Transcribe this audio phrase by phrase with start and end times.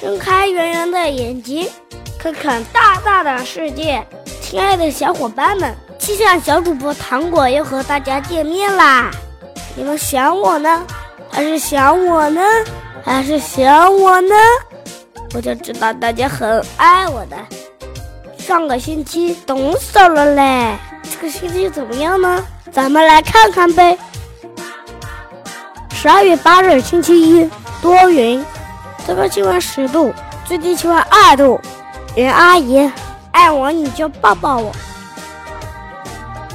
[0.00, 1.68] 睁开圆圆的眼睛，
[2.18, 4.02] 看看大大的世界。
[4.40, 9.10] 亲爱的小伙伴们，气象小主播糖果又和大家见面啦！
[9.76, 10.82] 你们想我呢，
[11.30, 12.40] 还是想我呢，
[13.04, 14.34] 还是想我呢？
[15.34, 17.36] 我就知道大家很爱我的。
[18.38, 22.42] 上个星期冻死了嘞，这个星期怎么样呢？
[22.72, 23.98] 咱们来看看呗。
[25.92, 27.50] 十二月八日，星期一，
[27.82, 28.42] 多云，
[29.10, 30.14] 最高气温十度，
[30.46, 31.60] 最低气温二度。
[32.14, 32.88] 云阿姨，
[33.32, 34.70] 爱我你就抱抱我。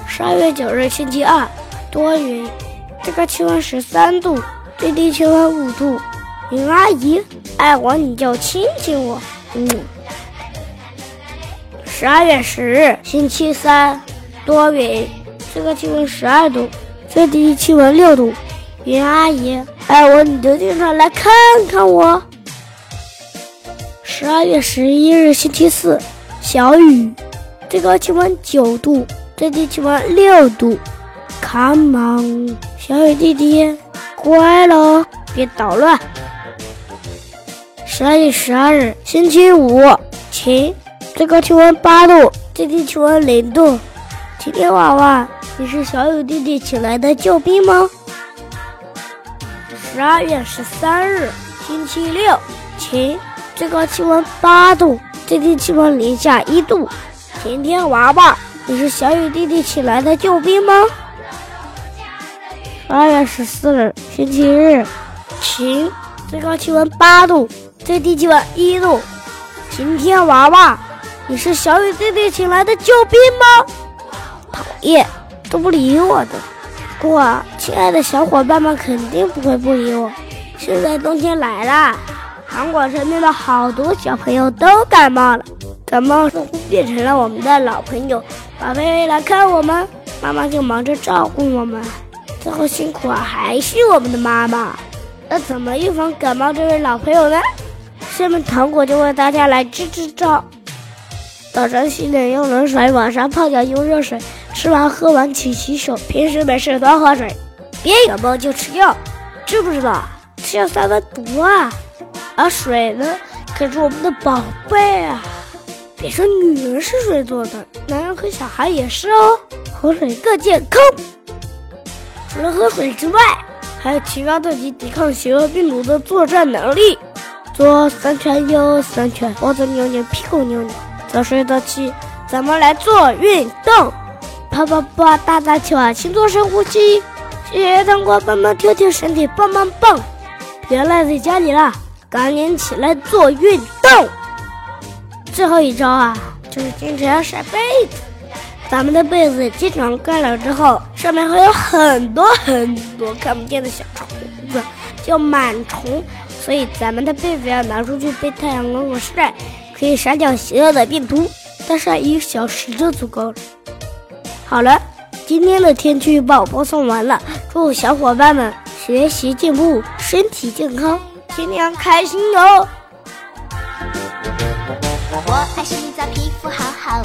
[0.08, 1.45] 十二月九日，星期二，
[1.91, 2.50] 多云，
[3.04, 4.41] 最高气温十三度，
[4.78, 6.00] 最低气温五度。
[6.50, 7.22] 云阿姨，
[7.58, 9.22] 爱我你就亲亲我。
[9.53, 9.67] 嗯。
[11.86, 14.02] 十二月十日，星期三，
[14.45, 15.06] 多云，
[15.53, 16.70] 最高气温十二度，
[17.09, 18.31] 最低气温六度。
[18.86, 21.33] 云阿姨，爱我你就经常来看
[21.70, 22.23] 看我。
[24.17, 25.99] 十二月十一日，星期四，
[26.39, 27.13] 小雨，
[27.69, 30.80] 最高气温九度，最低气温六度。
[31.41, 33.77] Come on，小雨弟弟，
[34.16, 35.99] 乖喽，别捣乱。
[37.86, 39.81] 十二月十二日，星期五，
[40.31, 40.73] 晴。
[41.13, 43.77] 最高气温八度，最低气温零度。
[44.39, 45.27] 晴天娃娃，
[45.58, 47.89] 你是小雨弟弟请来的救兵吗？
[49.91, 51.30] 十二月十三日，
[51.67, 52.39] 星期六，
[52.77, 53.19] 晴，
[53.56, 56.88] 最高气温八度，最低气温零下一度。
[57.42, 60.73] 晴天娃娃，你是小雨弟弟请来的救兵吗？
[62.88, 64.86] 二月十四日，星期日，
[65.39, 65.89] 晴，
[66.30, 67.48] 最高气温八度，
[67.80, 69.00] 最低气温一度。
[69.72, 70.78] 晴天娃娃。
[71.28, 73.66] 你是小雨弟弟请来的救兵吗？
[74.52, 75.08] 讨厌，
[75.49, 76.32] 都不理我的。
[76.99, 80.11] 不过，亲爱的小伙伴们肯定不会不理我。
[80.58, 81.98] 现在冬天来了，
[82.55, 85.43] 糖果身边的好多小朋友都感冒了，
[85.86, 88.23] 感冒似乎变成了我们的老朋友。
[88.58, 89.86] 宝贝来看我们，
[90.21, 91.83] 妈妈就忙着照顾我们，
[92.39, 94.73] 最后辛苦啊还是我们的妈妈。
[95.27, 97.38] 那怎么预防感冒这位老朋友呢？
[98.16, 100.42] 下面糖果就为大家来支支招。
[101.52, 104.17] 早上洗脸用冷水，晚上泡脚用热水，
[104.54, 107.36] 吃完喝完勤洗手，平时没事多喝水，
[107.83, 108.95] 别感冒就吃药，
[109.45, 110.02] 知不知道？
[110.37, 111.70] 吃药三分毒啊！
[112.36, 113.16] 而水呢，
[113.58, 115.22] 可是我们的宝贝啊！
[115.98, 119.40] 别说女人是水做的，男人和小孩也是哦。
[119.73, 120.82] 喝水更健康。
[122.28, 123.22] 除了喝水之外，
[123.82, 126.98] 还要提高自己抵抗邪恶病毒的作战能力。
[127.54, 130.75] 左三圈，右三圈，脖子扭扭，屁股扭扭。
[131.07, 131.94] 早睡早起，
[132.28, 133.94] 咱们来做运动，
[134.52, 137.02] 跑跑步啊，打打球啊，勤做深呼吸。
[137.52, 139.98] 谢谢糖果帮忙调调身体，棒棒棒！
[140.68, 141.72] 别赖在家里了，
[142.15, 144.07] 赶紧起来做运动。
[145.33, 146.18] 最后一招啊，
[146.50, 147.59] 就是经常晒被
[147.89, 147.98] 子。
[148.71, 154.07] 咱们的被子经常干了之后，上面会有很多很多看不见的小虫
[154.50, 154.63] 子，
[155.04, 156.01] 叫螨虫。
[156.42, 159.33] 所以咱们的被子要拿出去被太阳光晒。
[159.77, 161.30] 可以杀掉邪恶的病毒，
[161.68, 163.33] 但晒一小时就足够了。
[164.45, 164.81] 好了，
[165.27, 167.21] 今天的天气预报播送完了，
[167.51, 168.54] 祝小伙伴们
[168.86, 170.98] 学习进步，身体健康，
[171.36, 172.66] 天天开心哟！
[175.12, 177.01] 我爱洗澡，皮肤好好。